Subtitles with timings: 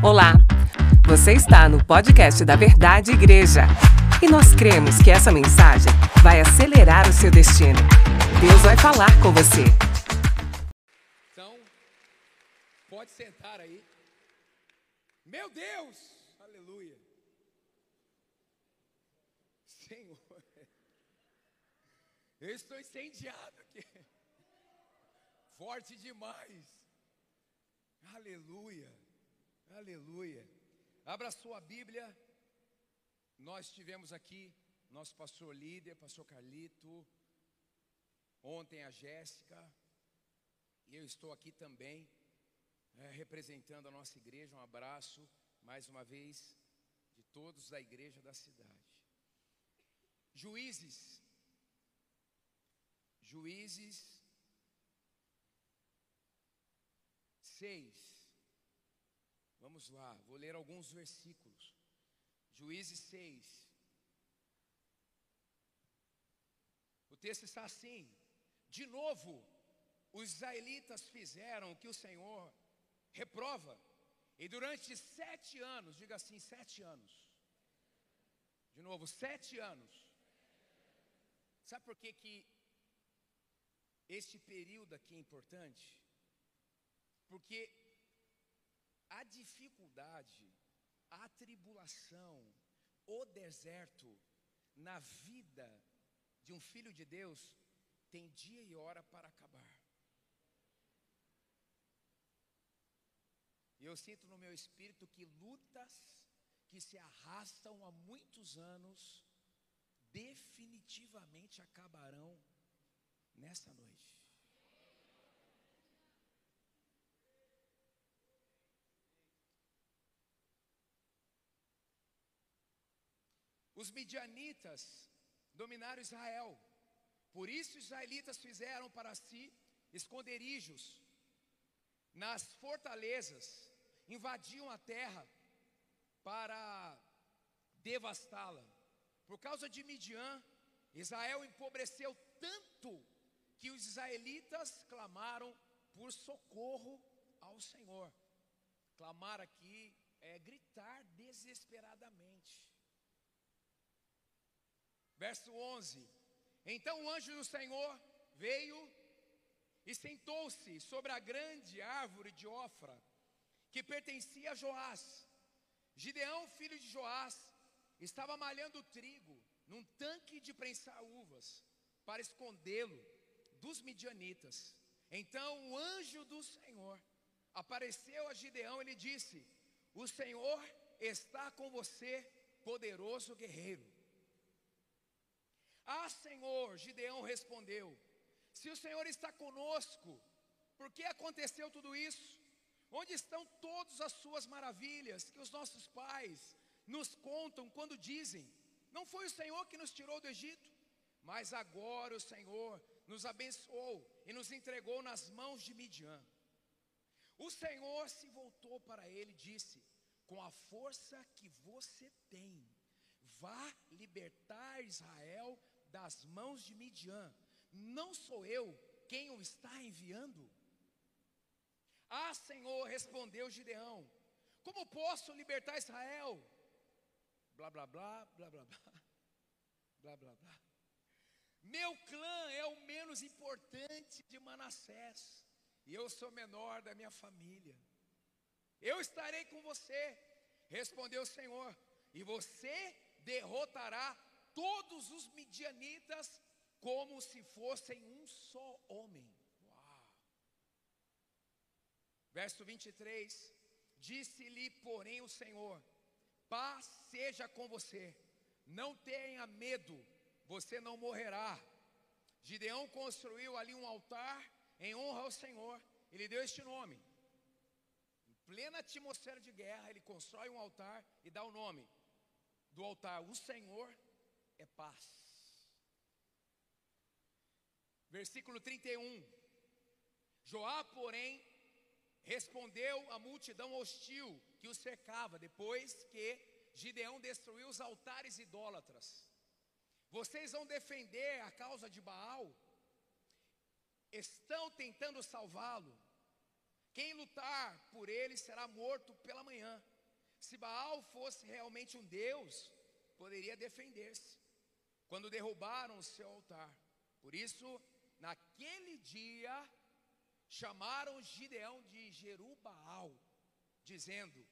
[0.00, 0.34] Olá,
[1.08, 3.62] você está no podcast da Verdade Igreja
[4.22, 5.90] e nós cremos que essa mensagem
[6.22, 7.80] vai acelerar o seu destino.
[8.40, 9.64] Deus vai falar com você.
[11.32, 11.58] Então,
[12.88, 13.84] pode sentar aí.
[15.26, 15.96] Meu Deus!
[16.38, 16.96] Aleluia!
[19.66, 20.16] Senhor,
[22.40, 23.84] eu estou incendiado aqui.
[25.58, 26.72] Forte demais.
[28.14, 29.07] Aleluia!
[29.76, 30.48] Aleluia!
[31.04, 32.04] Abra sua Bíblia.
[33.38, 34.52] Nós tivemos aqui
[34.90, 37.06] nosso pastor líder, pastor Carlito,
[38.42, 39.60] ontem a Jéssica,
[40.88, 42.08] e eu estou aqui também,
[42.96, 44.56] é, representando a nossa igreja.
[44.56, 45.28] Um abraço,
[45.62, 46.56] mais uma vez,
[47.14, 48.90] de todos da igreja da cidade.
[50.34, 51.22] Juízes,
[53.20, 54.22] Juízes
[57.42, 58.17] 6.
[59.68, 61.64] Vamos lá, vou ler alguns versículos.
[62.58, 63.46] Juízes 6.
[67.14, 68.00] O texto está assim:
[68.76, 69.32] De novo,
[70.18, 72.42] os israelitas fizeram o que o Senhor
[73.20, 73.74] reprova,
[74.38, 77.12] e durante sete anos, diga assim, sete anos.
[78.76, 79.94] De novo, sete anos.
[81.70, 82.34] Sabe por que, que
[84.08, 85.86] este período aqui é importante?
[87.28, 87.60] Porque
[89.10, 90.54] a dificuldade,
[91.10, 92.36] a tribulação,
[93.06, 94.18] o deserto
[94.74, 95.68] na vida
[96.44, 97.40] de um filho de Deus
[98.10, 99.70] tem dia e hora para acabar.
[103.80, 105.92] E eu sinto no meu espírito que lutas
[106.68, 109.24] que se arrastam há muitos anos
[110.12, 112.40] definitivamente acabarão
[113.34, 114.17] nessa noite.
[123.80, 124.82] Os midianitas
[125.60, 126.50] dominaram Israel.
[127.36, 129.42] Por isso os israelitas fizeram para si
[129.92, 130.82] esconderijos
[132.22, 133.46] nas fortalezas,
[134.08, 135.24] invadiam a terra
[136.24, 136.98] para
[137.88, 138.66] devastá-la.
[139.28, 140.42] Por causa de Midian,
[140.94, 142.92] Israel empobreceu tanto
[143.60, 145.56] que os israelitas clamaram
[145.94, 147.00] por socorro
[147.40, 148.12] ao Senhor.
[148.96, 152.67] Clamar aqui é gritar desesperadamente.
[155.18, 156.08] Verso 11:
[156.74, 157.90] Então o anjo do Senhor
[158.44, 158.78] veio
[159.84, 162.96] e sentou-se sobre a grande árvore de Ofra,
[163.72, 165.02] que pertencia a Joás.
[165.96, 167.36] Gideão, filho de Joás,
[168.00, 169.36] estava malhando trigo
[169.66, 171.46] num tanque de prensar uvas,
[172.04, 173.00] para escondê-lo
[173.64, 174.76] dos midianitas.
[175.10, 176.96] Então o anjo do Senhor
[177.54, 179.38] apareceu a Gideão e lhe disse:
[179.94, 180.60] O Senhor
[181.00, 182.14] está com você,
[182.62, 183.87] poderoso guerreiro.
[185.96, 187.86] Ah, Senhor, Gideão respondeu:
[188.60, 190.10] Se o Senhor está conosco,
[190.76, 192.28] por que aconteceu tudo isso?
[193.00, 196.40] Onde estão todas as suas maravilhas que os nossos pais
[196.86, 198.44] nos contam quando dizem:
[198.96, 200.70] Não foi o Senhor que nos tirou do Egito?
[201.30, 202.74] Mas agora o Senhor
[203.06, 206.20] nos abençoou e nos entregou nas mãos de Midian.
[207.38, 209.82] O Senhor se voltou para ele e disse:
[210.26, 212.52] Com a força que você tem,
[213.40, 213.64] vá
[214.02, 217.34] libertar Israel das mãos de Midian.
[217.72, 218.66] Não sou eu
[219.08, 220.50] quem o está enviando?
[222.08, 224.08] Ah, Senhor, respondeu Gideão:
[224.62, 226.32] Como posso libertar Israel?
[227.56, 229.02] Blá, blá, blá, blá, blá, blá,
[230.02, 230.58] blá, blá, blá.
[231.62, 235.44] Meu clã é o menos importante de Manassés,
[235.86, 237.76] e eu sou menor da minha família.
[238.80, 240.02] Eu estarei com você,
[240.68, 241.76] respondeu o Senhor,
[242.14, 242.76] e você
[243.18, 244.16] derrotará
[244.60, 246.26] todos os midianitas
[246.86, 249.28] como se fossem um só homem.
[249.68, 250.00] Uau!
[252.38, 253.54] Verso 23:
[254.08, 255.76] Disse-lhe, porém, o Senhor:
[256.54, 258.04] Paz seja com você,
[258.80, 259.96] não tenha medo,
[260.52, 261.52] você não morrerá.
[262.50, 264.40] Gideão construiu ali um altar
[264.80, 265.76] em honra ao Senhor,
[266.12, 266.96] ele deu este nome.
[268.28, 271.84] Em plena atmosfera de guerra, ele constrói um altar e dá o nome
[272.72, 273.88] do altar: O Senhor
[274.58, 275.04] é paz.
[278.10, 279.22] Versículo 31.
[280.44, 281.32] Joá, porém,
[282.24, 284.28] respondeu à multidão hostil
[284.58, 286.26] que o cercava, depois que
[286.74, 289.06] Gideão destruiu os altares idólatras.
[290.10, 292.44] Vocês vão defender a causa de Baal?
[294.10, 295.94] Estão tentando salvá-lo?
[296.94, 299.74] Quem lutar por ele será morto pela manhã.
[300.40, 302.70] Se Baal fosse realmente um Deus,
[303.18, 304.38] poderia defender-se
[305.08, 306.70] quando derrubaram o seu altar.
[307.20, 307.80] Por isso,
[308.18, 309.56] naquele dia,
[310.48, 313.10] chamaram Gideão de Jerubaal,
[313.84, 314.46] dizendo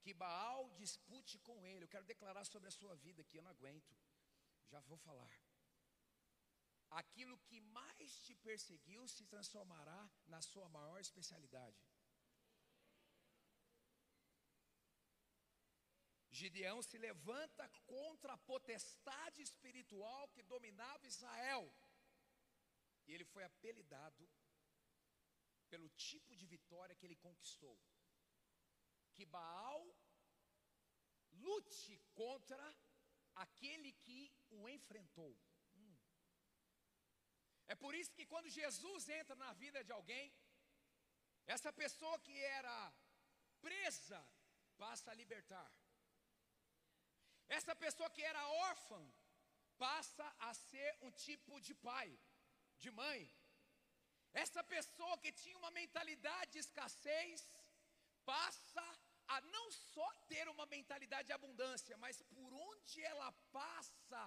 [0.00, 1.84] que Baal dispute com ele.
[1.84, 3.96] Eu quero declarar sobre a sua vida aqui, eu não aguento.
[4.70, 5.32] Já vou falar.
[6.90, 11.78] Aquilo que mais te perseguiu se transformará na sua maior especialidade.
[16.40, 17.64] Gideão se levanta
[17.94, 21.64] contra a potestade espiritual que dominava Israel.
[23.06, 24.24] E ele foi apelidado
[25.72, 27.76] pelo tipo de vitória que ele conquistou.
[29.14, 29.82] Que Baal
[31.46, 32.64] lute contra
[33.44, 34.20] aquele que
[34.58, 35.32] o enfrentou.
[35.76, 35.96] Hum.
[37.72, 40.26] É por isso que quando Jesus entra na vida de alguém,
[41.54, 42.76] essa pessoa que era
[43.66, 44.20] presa
[44.76, 45.68] passa a libertar.
[47.48, 49.00] Essa pessoa que era órfã
[49.78, 52.08] passa a ser um tipo de pai,
[52.78, 53.20] de mãe.
[54.32, 57.42] Essa pessoa que tinha uma mentalidade de escassez
[58.24, 58.86] passa
[59.28, 64.22] a não só ter uma mentalidade de abundância, mas por onde ela passa,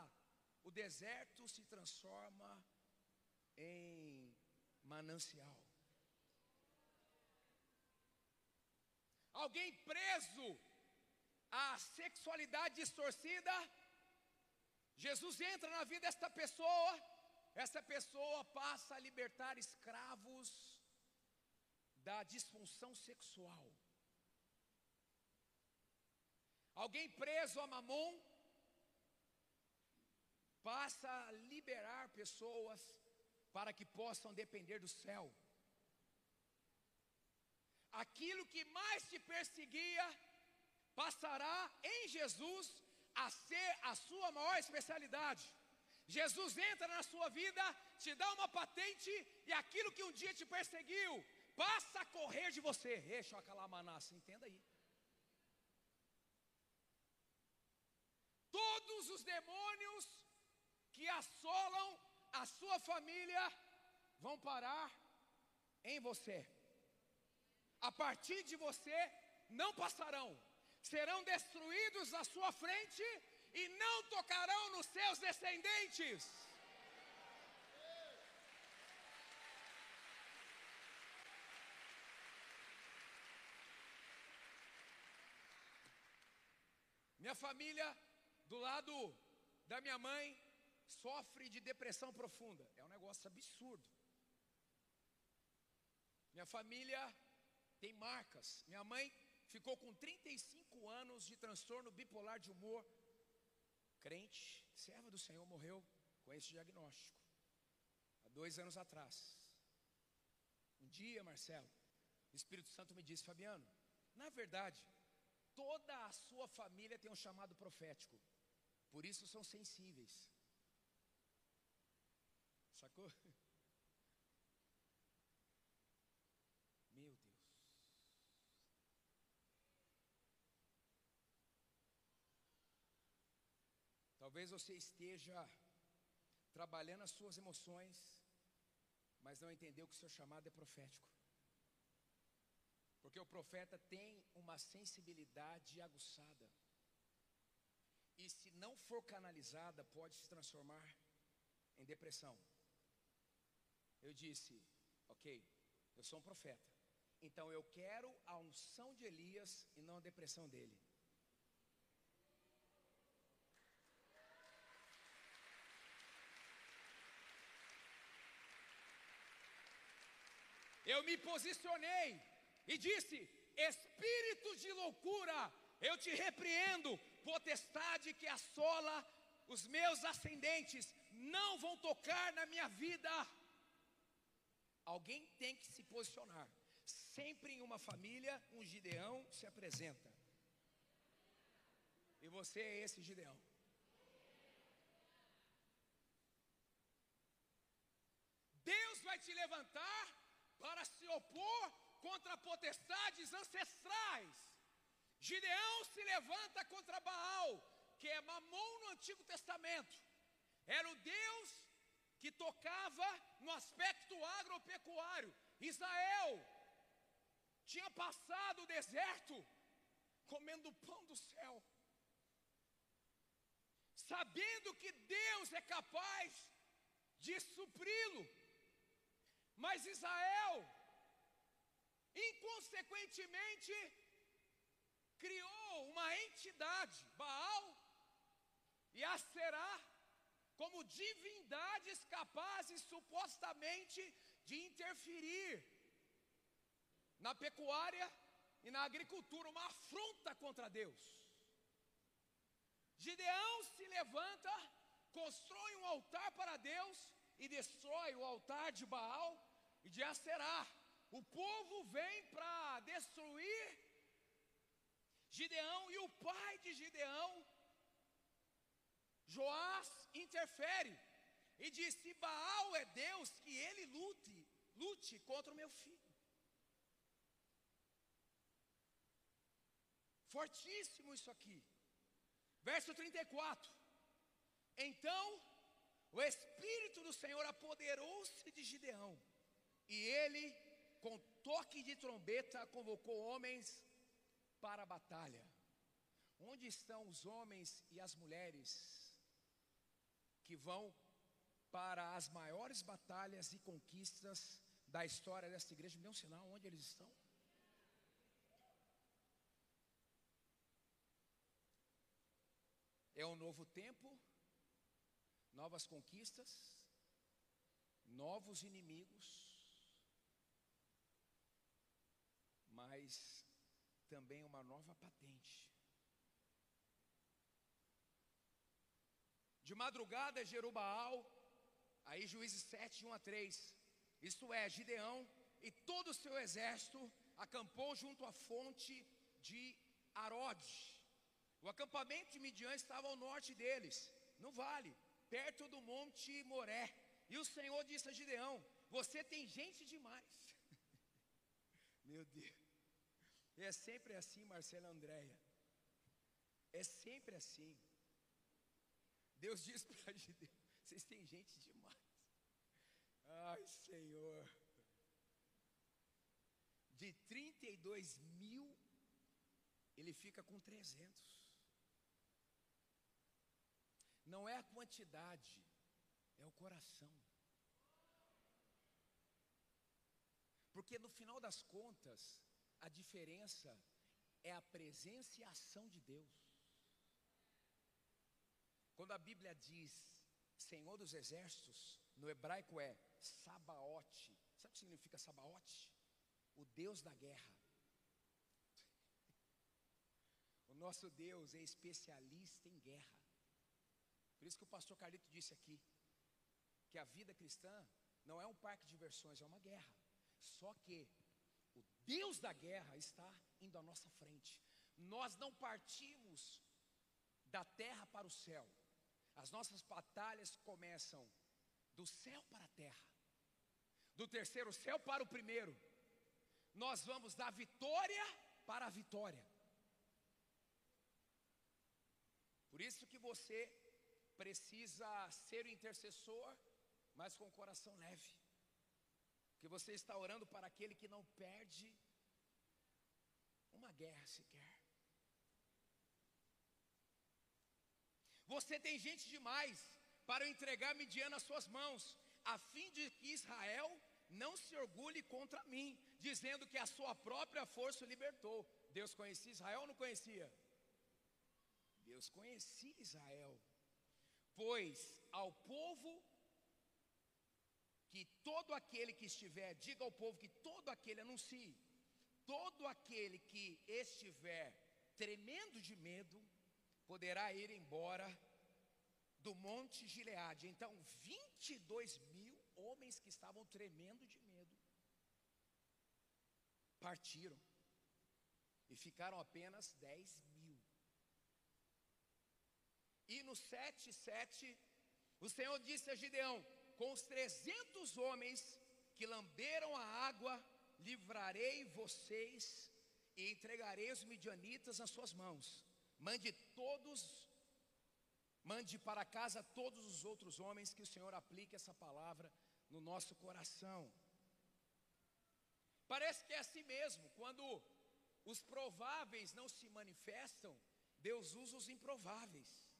[0.64, 2.52] o deserto se transforma
[3.58, 4.36] em
[4.84, 5.58] manancial.
[9.34, 10.60] Alguém preso
[11.52, 13.54] a sexualidade distorcida,
[14.98, 16.92] Jesus entra na vida desta pessoa,
[17.56, 20.50] essa pessoa passa a libertar escravos
[22.04, 23.72] da disfunção sexual.
[26.76, 28.12] Alguém preso a mamon
[30.64, 32.80] passa a liberar pessoas
[33.52, 35.32] para que possam depender do céu.
[37.92, 40.06] Aquilo que mais te perseguia,
[40.96, 42.68] passará em Jesus
[43.24, 45.44] a ser a sua maior especialidade.
[46.08, 47.64] Jesus entra na sua vida,
[48.04, 49.12] te dá uma patente
[49.48, 51.14] e aquilo que um dia te perseguiu
[51.56, 52.94] passa a correr de você.
[53.70, 54.62] Manassa, entenda aí.
[58.52, 60.06] Todos os demônios
[60.94, 61.90] que assolam
[62.34, 63.44] a sua família
[64.20, 64.90] vão parar
[65.84, 66.40] em você.
[67.90, 69.00] A partir de você
[69.50, 70.28] não passarão
[70.82, 73.04] serão destruídos à sua frente
[73.54, 76.24] e não tocarão nos seus descendentes.
[87.20, 87.98] Minha família,
[88.48, 89.16] do lado
[89.68, 90.38] da minha mãe,
[90.88, 92.70] sofre de depressão profunda.
[92.76, 93.88] É um negócio absurdo.
[96.34, 97.02] Minha família
[97.80, 98.66] tem marcas.
[98.68, 99.14] Minha mãe
[99.56, 102.84] ficou com 35 anos de transtorno bipolar de humor.
[104.06, 104.44] Crente,
[104.86, 105.78] serva do Senhor, morreu
[106.24, 107.20] com esse diagnóstico.
[108.26, 109.16] Há dois anos atrás.
[110.82, 111.70] Um dia, Marcelo,
[112.34, 113.66] o Espírito Santo me disse, Fabiano,
[114.16, 114.80] na verdade,
[115.54, 118.18] toda a sua família tem um chamado profético.
[118.94, 120.14] Por isso são sensíveis.
[122.82, 123.12] Sacou?
[134.32, 135.38] Talvez você esteja
[136.54, 137.98] trabalhando as suas emoções,
[139.22, 141.12] mas não entendeu que o seu chamado é profético.
[143.02, 146.50] Porque o profeta tem uma sensibilidade aguçada.
[148.20, 150.82] E se não for canalizada, pode se transformar
[151.78, 152.34] em depressão.
[154.02, 154.64] Eu disse,
[155.10, 155.46] ok,
[155.98, 156.72] eu sou um profeta.
[157.22, 160.80] Então eu quero a unção de Elias e não a depressão dele.
[171.02, 172.10] Eu me posicionei
[172.72, 173.18] e disse:
[173.70, 175.40] Espírito de loucura,
[175.90, 176.92] eu te repreendo,
[177.30, 178.96] potestade que assola
[179.54, 180.86] os meus ascendentes,
[181.38, 183.14] não vão tocar na minha vida.
[184.94, 186.48] Alguém tem que se posicionar.
[187.16, 190.10] Sempre em uma família, um Gideão se apresenta.
[192.22, 193.38] E você é esse Gideão.
[198.74, 200.21] Deus vai te levantar
[200.66, 201.64] para se opor
[202.06, 204.34] contra potestades ancestrais.
[205.30, 207.52] Gideão se levanta contra Baal,
[208.00, 209.98] que é Mamon no Antigo Testamento.
[210.66, 211.50] Era o Deus
[212.22, 213.08] que tocava
[213.46, 215.34] no aspecto agropecuário.
[215.60, 216.32] Israel
[217.72, 219.36] tinha passado o deserto
[220.32, 221.56] comendo o pão do céu,
[224.12, 226.48] sabendo que Deus é capaz
[227.20, 228.24] de supri-lo.
[229.66, 230.56] Mas Israel,
[232.28, 233.76] inconsequentemente,
[235.24, 237.66] criou uma entidade, Baal
[238.98, 239.74] e Aserá,
[240.62, 244.02] como divindades capazes supostamente
[244.48, 245.64] de interferir
[247.26, 248.08] na pecuária
[248.64, 251.00] e na agricultura, uma afronta contra Deus.
[253.06, 254.56] Gideão se levanta,
[255.20, 256.98] constrói um altar para Deus
[257.40, 259.32] e destrói o altar de Baal
[259.84, 260.62] e de Aserá.
[261.12, 263.68] O povo vem para destruir
[265.38, 267.32] Gideão e o pai de Gideão,
[269.28, 270.94] Joás, interfere
[271.60, 274.38] e diz: Se Baal é Deus, que ele lute,
[274.76, 276.12] lute contra o meu filho.
[280.36, 281.58] Fortíssimo isso aqui.
[282.70, 283.72] Verso 34.
[284.78, 285.26] Então
[286.12, 289.12] o Espírito do Senhor apoderou-se de Gideão,
[289.96, 290.44] e ele,
[291.04, 291.16] com
[291.50, 293.68] toque de trombeta, convocou homens
[294.66, 295.44] para a batalha.
[296.52, 298.70] Onde estão os homens e as mulheres
[300.46, 300.84] que vão
[301.76, 305.98] para as maiores batalhas e conquistas da história desta igreja?
[305.98, 307.12] Me dê um sinal onde eles estão.
[313.14, 314.08] É um novo tempo,
[315.54, 316.52] novas conquistas,
[318.08, 319.51] novos inimigos,
[322.92, 323.18] mas
[324.14, 325.54] também uma nova patente.
[329.68, 331.14] De madrugada, Jerubaal,
[332.10, 333.60] aí Juízes 7, 1 a 3.
[334.30, 335.18] Isto é, Gideão
[335.68, 337.02] e todo o seu exército
[337.46, 338.96] acampou junto à fonte
[339.50, 339.64] de
[340.26, 340.76] Arode.
[341.64, 343.98] O acampamento de Midian estava ao norte deles,
[344.44, 344.94] no vale,
[345.36, 346.86] perto do monte Moré.
[347.34, 348.56] E o Senhor disse a Gideão:
[348.98, 350.34] Você tem gente demais.
[352.12, 352.61] Meu Deus.
[353.70, 355.40] É sempre assim, Marcela Andréia.
[356.74, 357.78] É sempre assim.
[359.38, 360.52] Deus diz para Gideão:
[360.84, 362.02] Vocês têm gente demais.
[363.28, 364.52] Ai, Senhor.
[366.94, 368.66] De 32 mil,
[369.96, 371.42] ele fica com 300.
[374.26, 375.54] Não é a quantidade,
[376.40, 377.12] é o coração.
[380.72, 382.40] Porque no final das contas,
[382.82, 383.72] a diferença
[384.44, 386.34] é a presença e a ação de Deus.
[388.96, 389.92] Quando a Bíblia diz
[390.58, 391.80] Senhor dos Exércitos,
[392.18, 394.36] no hebraico é Sabaote.
[394.58, 395.92] Sabe o que significa Sabaote?
[396.58, 397.56] O Deus da guerra.
[400.70, 403.18] O nosso Deus é especialista em guerra.
[404.38, 405.80] Por isso que o pastor Carlito disse aqui
[406.90, 407.74] que a vida cristã
[408.26, 409.94] não é um parque de diversões, é uma guerra.
[410.42, 411.08] Só que
[412.06, 414.60] Deus da guerra está indo à nossa frente.
[414.98, 416.62] Nós não partimos
[417.50, 418.68] da terra para o céu.
[419.36, 421.28] As nossas batalhas começam
[421.96, 423.06] do céu para a terra,
[424.16, 425.76] do terceiro céu para o primeiro.
[426.74, 428.26] Nós vamos da vitória
[428.66, 429.46] para a vitória.
[432.70, 433.60] Por isso que você
[434.38, 436.58] precisa ser o intercessor,
[437.16, 438.41] mas com o coração leve.
[439.62, 441.88] Que você está orando para aquele que não perde
[443.80, 444.72] uma guerra sequer.
[448.54, 449.78] Você tem gente demais
[450.30, 452.02] para entregar Midian nas suas mãos,
[452.54, 453.90] a fim de que Israel
[454.44, 455.88] não se orgulhe contra mim,
[456.20, 458.60] dizendo que a sua própria força o libertou.
[458.98, 460.52] Deus conhecia Israel ou não conhecia?
[462.10, 463.54] Deus conhecia Israel.
[464.56, 464.98] Pois
[465.32, 466.12] ao povo
[468.12, 471.74] que todo aquele que estiver, diga ao povo que todo aquele anuncie,
[472.54, 474.68] todo aquele que estiver
[475.24, 476.40] tremendo de medo,
[477.12, 478.28] poderá ir embora
[479.46, 480.68] do monte Gileade.
[480.74, 480.92] Então,
[481.24, 484.78] 22 mil homens que estavam tremendo de medo
[487.00, 487.60] partiram
[488.90, 490.80] e ficaram apenas 10 mil.
[493.28, 494.78] E no 7, 7,
[495.40, 496.58] o Senhor disse a Gideão:
[497.02, 498.60] Com os 300 homens
[499.18, 500.54] que lamberam a água,
[501.00, 502.92] livrarei vocês
[503.36, 505.84] e entregarei os midianitas nas suas mãos.
[506.20, 507.22] Mande todos,
[508.64, 512.54] mande para casa todos os outros homens, que o Senhor aplique essa palavra
[512.92, 514.02] no nosso coração.
[516.08, 517.66] Parece que é assim mesmo, quando
[518.46, 520.78] os prováveis não se manifestam,
[521.20, 522.91] Deus usa os improváveis.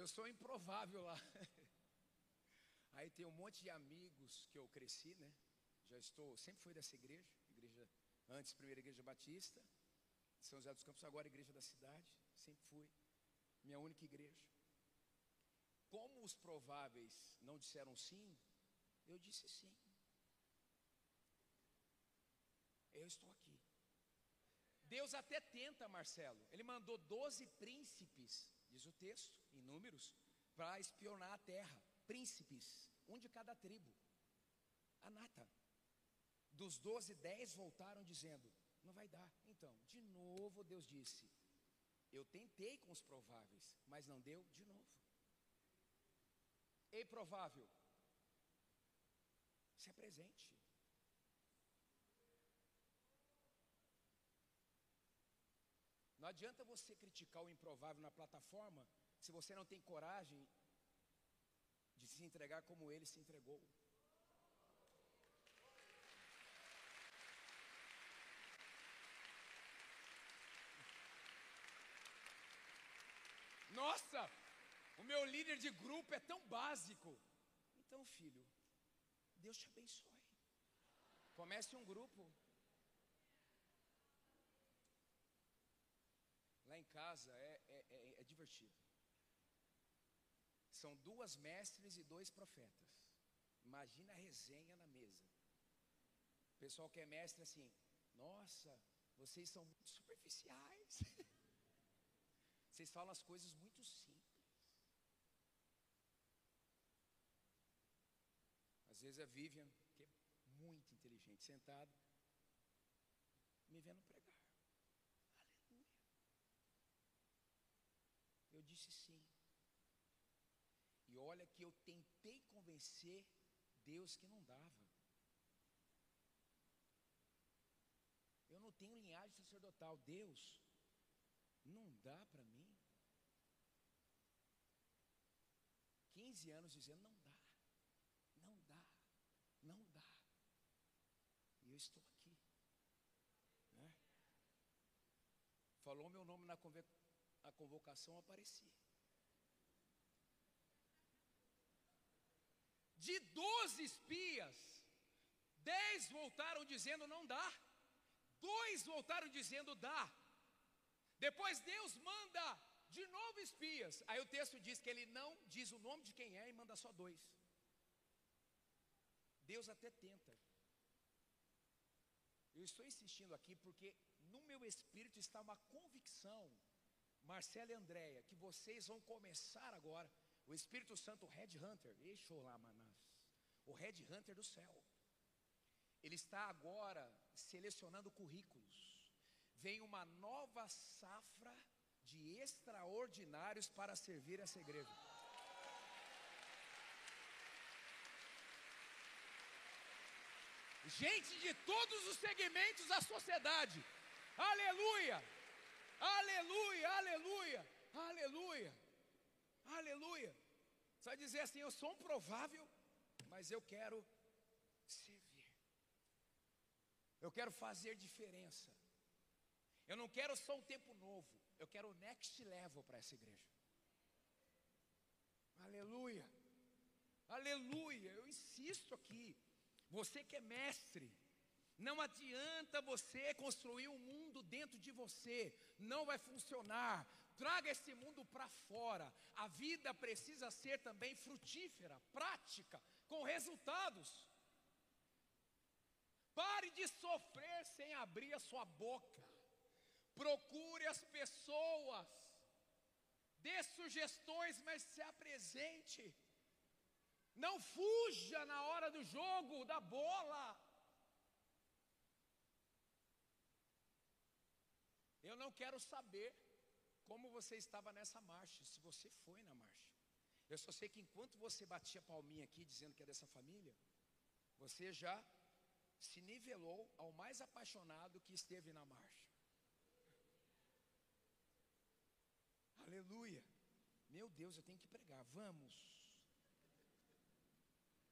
[0.00, 1.16] Eu sou improvável lá.
[2.96, 5.30] Aí tem um monte de amigos que eu cresci, né?
[5.90, 7.86] Já estou, sempre fui dessa igreja, igreja
[8.36, 9.62] antes primeira igreja batista,
[10.40, 12.08] São José dos Campos, agora igreja da cidade,
[12.44, 12.88] sempre fui
[13.62, 14.42] minha única igreja.
[15.94, 18.26] Como os prováveis não disseram sim,
[19.06, 19.74] eu disse sim.
[22.94, 23.58] Eu estou aqui.
[24.84, 26.42] Deus até tenta, Marcelo.
[26.52, 30.14] Ele mandou doze príncipes, diz o texto, em números,
[30.54, 31.82] para espionar a terra.
[32.06, 32.66] Príncipes,
[33.06, 33.90] um de cada tribo.
[35.02, 35.46] Anata.
[36.52, 38.50] Dos doze, dez voltaram dizendo:
[38.82, 39.30] Não vai dar.
[39.46, 41.30] Então, de novo Deus disse:
[42.12, 44.88] eu tentei com os prováveis, mas não deu de novo.
[46.90, 47.68] Ei, provável,
[49.76, 50.50] se apresente.
[56.20, 58.86] Não adianta você criticar o improvável na plataforma
[59.18, 60.48] se você não tem coragem
[62.00, 63.60] de se entregar como ele se entregou.
[73.80, 74.20] Nossa,
[74.98, 77.18] o meu líder de grupo é tão básico.
[77.78, 78.44] Então, filho,
[79.38, 80.20] Deus te abençoe.
[81.34, 82.22] Comece um grupo.
[86.68, 88.78] Lá em casa é, é, é, é divertido.
[90.80, 92.88] São duas mestres e dois profetas.
[93.64, 95.26] Imagina a resenha na mesa.
[96.54, 97.70] O pessoal que é mestre assim,
[98.16, 98.72] nossa,
[99.18, 100.94] vocês são muito superficiais.
[102.70, 104.30] Vocês falam as coisas muito simples.
[108.88, 110.08] Às vezes a Vivian, que é
[110.62, 111.90] muito inteligente, sentada,
[113.70, 114.38] me vendo pregar.
[115.64, 115.88] Aleluia.
[118.52, 119.20] Eu disse sim.
[121.08, 123.26] E olha que eu tentei convencer
[123.84, 124.86] Deus que não dava.
[128.48, 129.96] Eu não tenho linhagem sacerdotal.
[129.98, 130.40] Deus,
[131.64, 132.76] não dá para mim.
[136.12, 137.34] 15 anos dizendo: não dá,
[138.42, 138.82] não dá,
[139.62, 140.02] não dá.
[141.64, 142.38] E eu estou aqui.
[143.76, 143.94] Né?
[145.82, 146.56] Falou meu nome na
[147.60, 148.68] convocação, apareci.
[152.96, 154.56] De 12 espias,
[155.58, 157.48] 10 voltaram dizendo não dá,
[158.40, 160.02] dois voltaram dizendo dá,
[161.18, 162.46] depois Deus manda
[162.88, 164.02] de novo espias.
[164.08, 166.76] Aí o texto diz que ele não diz o nome de quem é e manda
[166.76, 167.20] só dois.
[169.44, 170.32] Deus até tenta.
[172.54, 173.94] Eu estou insistindo aqui porque
[174.32, 176.42] no meu espírito está uma convicção,
[177.32, 180.10] Marcela e Andréia, que vocês vão começar agora.
[180.46, 183.00] O Espírito Santo, o Red Hunter, deixou lá, manás.
[183.66, 184.74] O Red Hunter do céu.
[186.02, 189.00] Ele está agora selecionando currículos
[189.64, 191.54] vem uma nova safra
[192.10, 194.96] de extraordinários para servir essa igreja.
[200.86, 203.84] Gente de todos os segmentos da sociedade.
[204.36, 205.22] Aleluia!
[206.00, 206.88] Aleluia!
[206.98, 207.66] Aleluia!
[207.92, 208.74] Aleluia!
[209.78, 210.36] Aleluia!
[210.96, 212.68] Você vai dizer assim: eu sou um provável,
[213.28, 214.04] mas eu quero
[214.86, 215.52] servir.
[217.20, 218.68] Eu quero fazer diferença.
[219.88, 223.50] Eu não quero só um tempo novo, eu quero o next level para essa igreja.
[225.66, 226.26] Aleluia,
[227.28, 229.36] aleluia, eu insisto aqui.
[229.90, 231.12] Você que é mestre,
[231.80, 237.06] não adianta você construir um mundo dentro de você, não vai funcionar.
[237.42, 239.06] Traga esse mundo para fora.
[239.36, 244.10] A vida precisa ser também frutífera, prática, com resultados.
[246.34, 249.24] Pare de sofrer sem abrir a sua boca.
[250.14, 252.06] Procure as pessoas.
[253.46, 256.04] Dê sugestões, mas se apresente.
[257.36, 260.42] Não fuja na hora do jogo, da bola.
[265.30, 266.30] Eu não quero saber
[267.08, 269.90] como você estava nessa marcha, se você foi na marcha.
[270.52, 273.74] Eu só sei que enquanto você batia palminha aqui dizendo que é dessa família,
[274.58, 275.16] você já
[276.08, 279.24] se nivelou ao mais apaixonado que esteve na marcha.
[282.86, 283.44] Aleluia.
[284.08, 285.24] Meu Deus, eu tenho que pregar.
[285.26, 285.74] Vamos.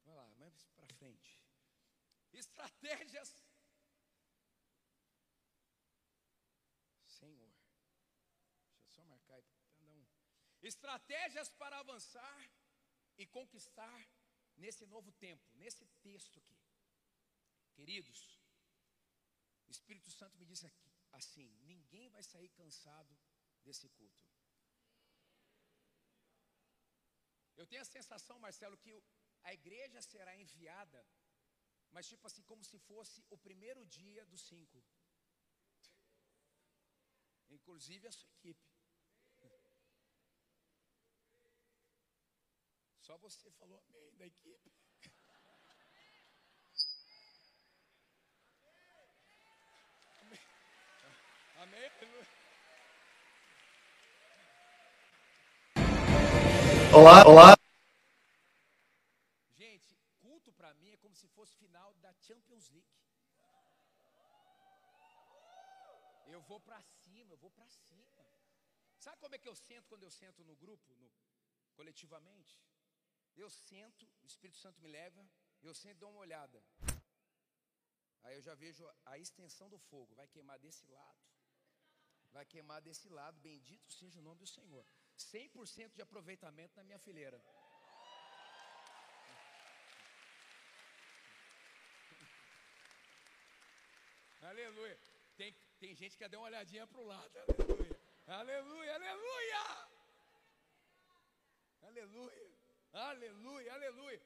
[0.04, 1.44] Vai lá, mais para frente.
[2.33, 3.31] Estratégias.
[7.18, 7.52] Senhor.
[8.70, 10.07] Deixa eu só marcar aí cada um.
[10.72, 12.38] Estratégias para avançar
[13.20, 13.98] e conquistar
[14.62, 16.59] nesse novo tempo, nesse texto aqui.
[17.76, 18.18] Queridos,
[19.68, 23.14] o Espírito Santo me disse aqui, assim: ninguém vai sair cansado
[23.64, 24.24] desse culto.
[27.61, 28.92] Eu tenho a sensação, Marcelo, que
[29.48, 31.00] a igreja será enviada,
[31.94, 34.78] mas tipo assim, como se fosse o primeiro dia dos cinco.
[37.57, 38.67] Inclusive a sua equipe.
[43.09, 44.71] Só você falou amém da equipe.
[51.57, 51.90] Amém.
[52.03, 52.27] amém.
[56.94, 57.57] Olá, olá.
[59.53, 62.92] Gente, culto para mim é como se fosse final da Champions League.
[66.27, 68.05] Eu vou para cima, eu vou para cima.
[68.99, 71.11] Sabe como é que eu sento quando eu sento no grupo, no,
[71.73, 72.61] coletivamente?
[73.42, 75.24] Eu sento, o Espírito Santo me leva,
[75.62, 76.61] eu sento e dou uma olhada.
[78.24, 81.22] Aí eu já vejo a extensão do fogo, vai queimar desse lado,
[82.33, 84.85] vai queimar desse lado, bendito seja o nome do Senhor.
[85.16, 87.40] 100% de aproveitamento na minha fileira.
[94.42, 94.98] Aleluia.
[95.37, 97.38] Tem, tem gente que dar uma olhadinha para o lado.
[97.38, 97.96] Aleluia.
[98.27, 99.88] Aleluia, aleluia.
[101.83, 102.58] Aleluia.
[102.92, 104.22] Aleluia, aleluia.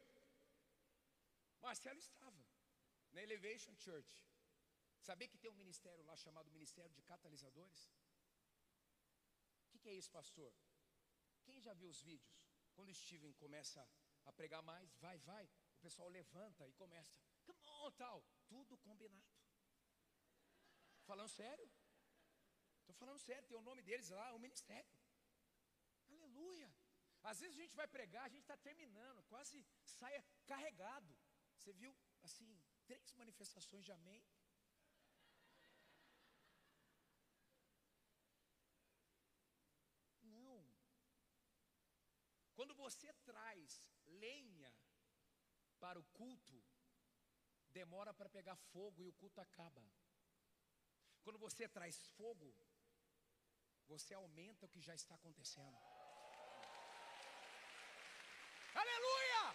[1.61, 2.45] Marcelo estava
[3.13, 4.11] na Elevation Church.
[5.01, 7.91] Sabia que tem um ministério lá chamado Ministério de Catalisadores?
[9.67, 10.53] O que, que é isso, pastor?
[11.43, 12.41] Quem já viu os vídeos?
[12.75, 13.87] Quando Steven começa
[14.25, 17.13] a pregar mais, vai, vai, o pessoal levanta e começa,
[17.45, 19.27] come on, tal, tudo combinado.
[21.05, 21.69] Falando sério?
[22.81, 24.91] Estou falando sério, tem o nome deles lá, o ministério.
[26.09, 26.73] Aleluia.
[27.23, 31.17] Às vezes a gente vai pregar, a gente está terminando, quase saia carregado.
[31.57, 32.49] Você viu, assim,
[32.87, 34.23] três manifestações de amém.
[42.63, 44.73] Quando você traz lenha
[45.81, 46.63] para o culto,
[47.71, 49.83] demora para pegar fogo e o culto acaba.
[51.23, 52.55] Quando você traz fogo,
[53.89, 55.77] você aumenta o que já está acontecendo.
[58.75, 59.55] Aleluia!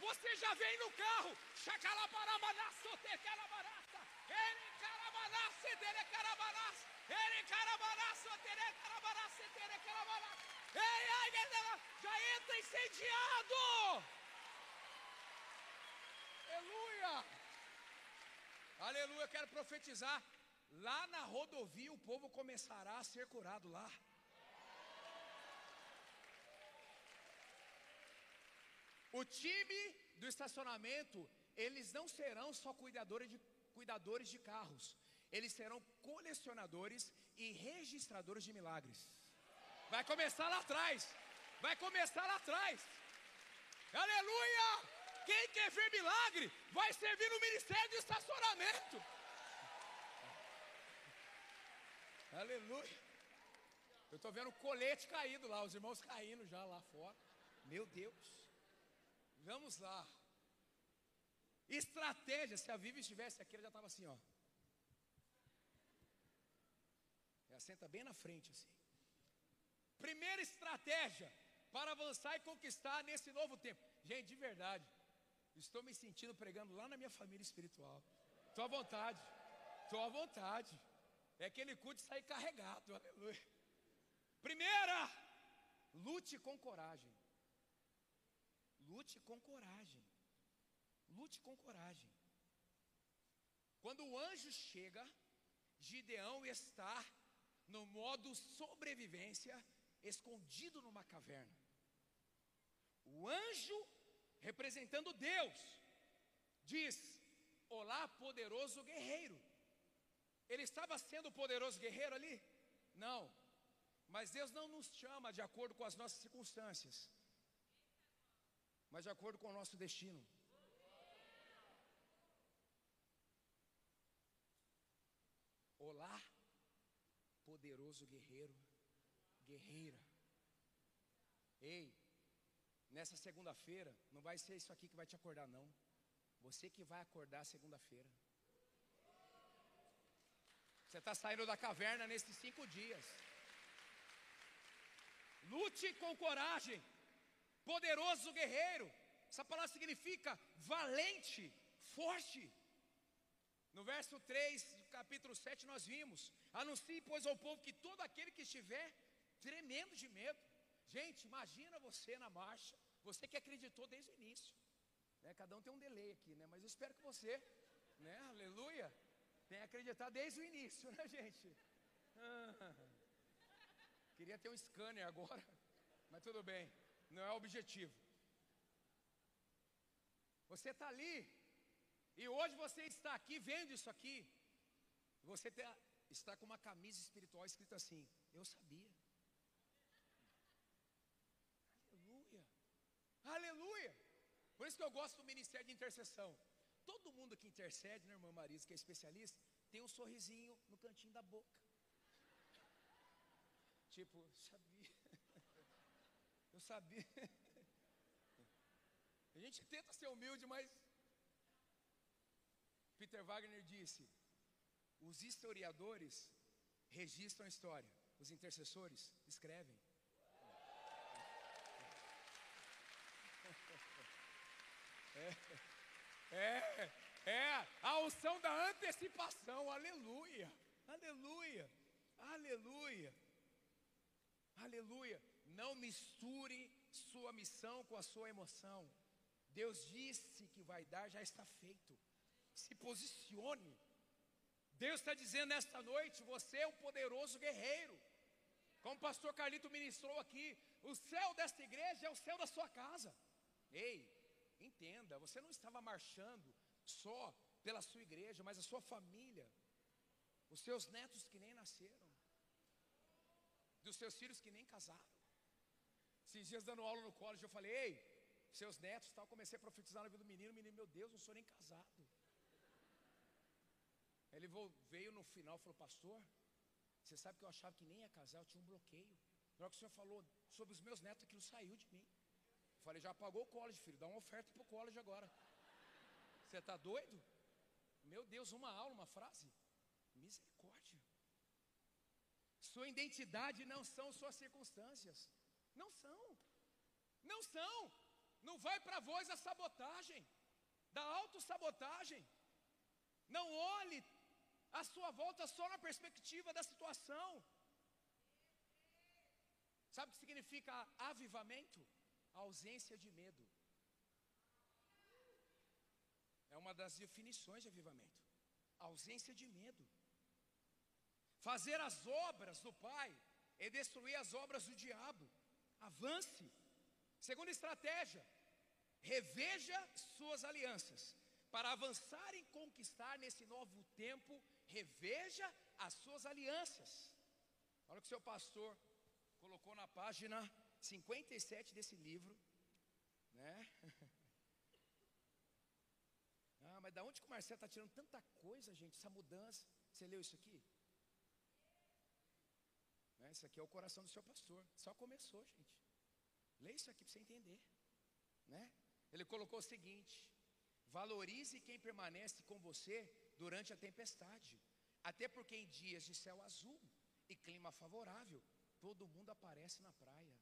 [0.00, 9.42] Você já vem no carro, chacalabarabanaço, tequalabarata, ele carabanaço, ele carabanaço, ele carabanaço, tere carabanaço,
[9.54, 10.44] tere carabanaço.
[10.74, 11.30] Ei, ai,
[12.02, 14.04] já entra incendiado.
[16.48, 17.24] Aleluia.
[18.78, 20.22] Aleluia, eu quero profetizar.
[20.70, 23.90] Lá na rodovia o povo começará a ser curado lá.
[29.12, 29.80] O time
[30.16, 33.40] do estacionamento, eles não serão só cuidadores de,
[33.72, 34.96] cuidadores de carros,
[35.32, 39.00] eles serão colecionadores e registradores de milagres.
[39.90, 41.08] Vai começar lá atrás.
[41.60, 42.80] Vai começar lá atrás.
[43.92, 44.68] Aleluia!
[45.26, 49.02] Quem quer ver milagre, vai servir no ministério de estacionamento.
[52.32, 52.98] Aleluia.
[54.10, 57.16] Eu estou vendo colete caído lá, os irmãos caindo já lá fora.
[57.64, 58.39] Meu Deus.
[59.40, 60.08] Vamos lá.
[61.68, 62.56] Estratégia.
[62.56, 64.16] Se a Viva estivesse aqui, ela já estava assim, ó.
[67.48, 68.72] Ela senta bem na frente, assim.
[69.98, 71.30] Primeira estratégia
[71.72, 73.86] para avançar e conquistar nesse novo tempo.
[74.04, 74.86] Gente, de verdade,
[75.56, 78.02] estou me sentindo pregando lá na minha família espiritual.
[78.48, 79.20] Estou à vontade,
[79.84, 80.78] estou à vontade.
[81.38, 83.44] É aquele culto de sair carregado, aleluia.
[84.42, 84.98] Primeira,
[85.94, 87.12] lute com coragem.
[88.92, 90.04] Lute com coragem.
[91.18, 92.10] Lute com coragem.
[93.82, 95.04] Quando o anjo chega,
[95.88, 96.96] Gideão está
[97.74, 99.56] no modo sobrevivência
[100.12, 101.58] escondido numa caverna.
[103.06, 103.78] O anjo,
[104.48, 105.58] representando Deus,
[106.64, 106.96] diz:
[107.68, 109.38] Olá, poderoso guerreiro.
[110.48, 112.34] Ele estava sendo poderoso guerreiro ali?
[112.96, 113.20] Não.
[114.08, 117.08] Mas Deus não nos chama de acordo com as nossas circunstâncias,
[118.90, 120.22] mas de acordo com o nosso destino.
[125.78, 126.16] Olá,
[127.44, 128.54] poderoso guerreiro
[129.50, 130.00] guerreira.
[131.74, 131.86] Ei,
[132.96, 135.66] nessa segunda-feira, não vai ser isso aqui que vai te acordar, não.
[136.46, 138.10] Você que vai acordar segunda-feira.
[140.86, 143.04] Você está saindo da caverna nesses cinco dias.
[145.52, 146.80] Lute com coragem,
[147.72, 148.86] poderoso guerreiro.
[149.30, 150.30] Essa palavra significa
[150.72, 151.44] valente,
[151.96, 152.42] forte.
[153.76, 156.20] No verso 3 do capítulo 7 nós vimos:
[156.60, 158.86] Anuncie, pois, ao povo que todo aquele que estiver
[159.46, 160.42] tremendo de medo.
[160.96, 162.76] Gente, imagina você na marcha,
[163.08, 164.54] você que acreditou desde o início.
[165.22, 165.32] Né?
[165.40, 166.46] Cada um tem um delay aqui, né?
[166.52, 167.32] Mas eu espero que você,
[168.06, 168.16] né?
[168.32, 168.86] Aleluia,
[169.48, 171.56] tenha acreditado desde o início, né, gente?
[172.16, 172.74] Ah,
[174.16, 175.44] queria ter um scanner agora,
[176.10, 176.64] mas tudo bem,
[177.10, 177.94] não é objetivo.
[180.52, 181.16] Você está ali,
[182.16, 184.16] e hoje você está aqui vendo isso aqui.
[185.30, 185.48] Você
[186.16, 188.00] está com uma camisa espiritual escrita assim:
[188.32, 188.92] Eu sabia.
[191.88, 192.44] Aleluia.
[193.36, 193.94] Aleluia.
[194.56, 196.30] Por isso que eu gosto do ministério de intercessão.
[196.84, 199.38] Todo mundo que intercede, né, irmã Marisa, que é especialista,
[199.70, 201.56] tem um sorrisinho no cantinho da boca.
[203.90, 204.99] Tipo, sabia.
[206.60, 207.06] Eu sabia.
[209.34, 210.70] A gente tenta ser humilde, mas
[212.98, 214.02] Peter Wagner disse:
[215.08, 216.14] os historiadores
[216.90, 219.78] registram a história, os intercessores escrevem.
[226.32, 226.92] É, é,
[227.26, 230.48] é a unção da antecipação, aleluia,
[230.86, 231.68] aleluia,
[232.18, 233.12] aleluia,
[234.58, 235.20] aleluia.
[235.50, 236.60] Não misture
[236.90, 238.80] sua missão com a sua emoção.
[239.50, 241.98] Deus disse que vai dar, já está feito.
[242.54, 243.76] Se posicione.
[244.84, 247.98] Deus está dizendo nesta noite: você é um poderoso guerreiro.
[248.82, 250.46] Como o pastor Carlito ministrou aqui,
[250.82, 253.14] o céu desta igreja é o céu da sua casa.
[253.70, 253.98] Ei,
[254.58, 259.46] entenda, você não estava marchando só pela sua igreja, mas a sua família,
[260.48, 262.02] os seus netos que nem nasceram,
[263.82, 265.19] dos seus filhos que nem casaram.
[266.32, 267.92] Esses dias dando aula no college, eu falei, ei,
[268.52, 271.18] seus netos, tal, comecei a profetizar na vida do menino, o menino, meu Deus, não
[271.18, 272.04] sou nem casado.
[274.32, 274.48] Ele
[274.94, 276.22] veio no final e falou, pastor,
[277.02, 279.12] você sabe que eu achava que nem ia casar, eu tinha um bloqueio.
[279.58, 280.24] Na hora que o senhor falou
[280.58, 282.04] sobre os meus netos, aquilo saiu de mim.
[282.76, 285.28] Eu falei, já pagou o college, filho, dá uma oferta para o college agora.
[286.44, 287.20] Você está doido?
[288.04, 289.50] Meu Deus, uma aula, uma frase.
[290.14, 290.98] Misericórdia.
[292.60, 295.28] Sua identidade não são suas circunstâncias.
[295.82, 296.24] Não são.
[297.32, 297.78] Não são.
[298.48, 300.22] Não vai para voz a sabotagem,
[300.96, 302.22] da autossabotagem.
[303.36, 303.46] Não
[303.78, 303.98] olhe
[304.80, 307.30] a sua volta só na perspectiva da situação.
[309.96, 310.74] Sabe o que significa
[311.10, 311.80] avivamento?
[312.44, 313.44] Ausência de medo.
[316.54, 318.20] É uma das definições de avivamento.
[318.88, 319.84] Ausência de medo.
[321.48, 321.96] Fazer as
[322.28, 323.08] obras do Pai
[323.64, 325.26] é destruir as obras do diabo.
[325.80, 326.50] Avance.
[327.18, 328.24] Segunda estratégia:
[329.00, 329.78] reveja
[330.16, 331.16] suas alianças.
[331.50, 335.46] Para avançar em conquistar nesse novo tempo, reveja
[335.78, 337.12] as suas alianças.
[337.88, 338.78] Olha o que o seu pastor
[339.40, 340.38] colocou na página
[340.80, 342.36] 57 desse livro,
[343.34, 343.68] né?
[346.72, 348.96] Ah, mas da onde que o Marcelo está tirando tanta coisa, gente?
[348.96, 349.66] Essa mudança.
[349.90, 350.62] Você leu isso aqui?
[353.20, 353.30] Né?
[353.32, 354.62] Isso aqui é o coração do seu pastor.
[354.84, 355.80] Só começou, gente.
[356.60, 357.60] Lê isso aqui para você entender.
[358.46, 358.70] Né?
[359.12, 360.16] Ele colocou o seguinte:
[360.90, 362.96] valorize quem permanece com você
[363.36, 364.58] durante a tempestade,
[365.02, 366.80] até porque em dias de céu azul
[367.28, 368.42] e clima favorável,
[368.80, 370.36] todo mundo aparece na praia.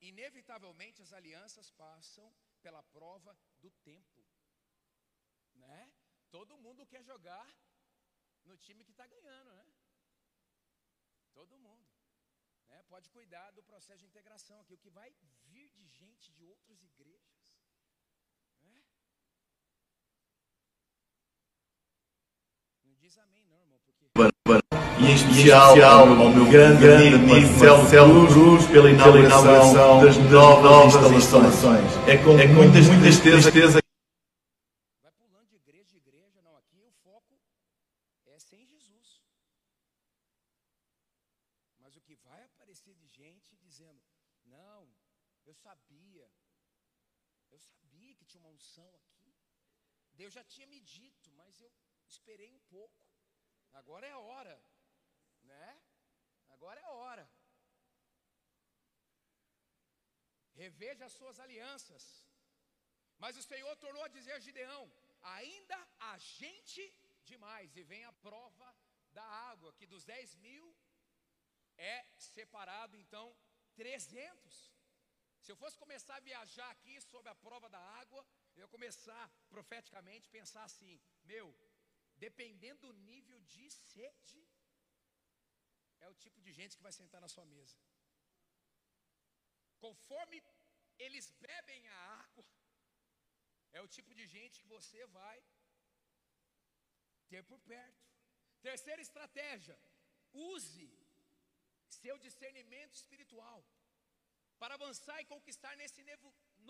[0.00, 2.26] Inevitavelmente as alianças passam
[2.60, 4.24] pela prova do tempo,
[5.54, 5.92] né?
[6.30, 7.48] Todo mundo quer jogar
[8.44, 9.66] no time que está ganhando, né?
[11.34, 11.86] Todo mundo.
[12.68, 12.82] Né?
[12.88, 14.74] Pode cuidar do processo de integração aqui.
[14.74, 15.12] O que vai
[15.46, 17.38] vir de gente de outras igrejas.
[18.62, 18.82] Né?
[22.84, 24.06] Não diz amém, não, irmão, porque.
[24.98, 31.90] E em especial ao meu grande, grande amigo Marcelo Cruz pela inauguração das novas instalações.
[32.06, 33.80] É com, é com muita, muita tristeza
[35.02, 36.40] Vai pulando de igreja em igreja.
[36.42, 37.40] Não, aqui o foco
[38.26, 39.22] é sem Jesus.
[41.80, 44.00] Mas o que vai aparecer de gente dizendo:
[44.44, 44.86] Não,
[45.44, 46.28] eu sabia.
[47.50, 49.34] Eu sabia que tinha uma unção aqui.
[50.22, 51.70] Deus já tinha me dito, mas eu
[52.14, 53.00] esperei um pouco.
[53.80, 54.56] Agora é a hora,
[55.52, 55.70] né?
[56.56, 57.26] Agora é a hora.
[60.62, 62.04] reveja as suas alianças.
[63.22, 64.82] Mas o Senhor tornou a dizer a Gideão:
[65.38, 66.82] ainda há gente
[67.30, 68.68] demais, e vem a prova
[69.18, 70.66] da água, que dos 10 mil
[71.94, 73.26] é separado então
[73.74, 74.72] 300.
[75.40, 78.24] Se eu fosse começar a viajar aqui sobre a prova da água,
[78.60, 81.46] eu começar profeticamente pensar assim: meu,
[82.16, 84.42] dependendo do nível de sede,
[86.00, 87.78] é o tipo de gente que vai sentar na sua mesa.
[89.84, 90.42] Conforme
[90.98, 92.46] eles bebem a água,
[93.72, 95.38] é o tipo de gente que você vai
[97.30, 98.02] ter por perto.
[98.68, 99.78] Terceira estratégia:
[100.32, 100.88] use
[102.00, 103.60] seu discernimento espiritual.
[104.60, 106.02] Para avançar e conquistar nesse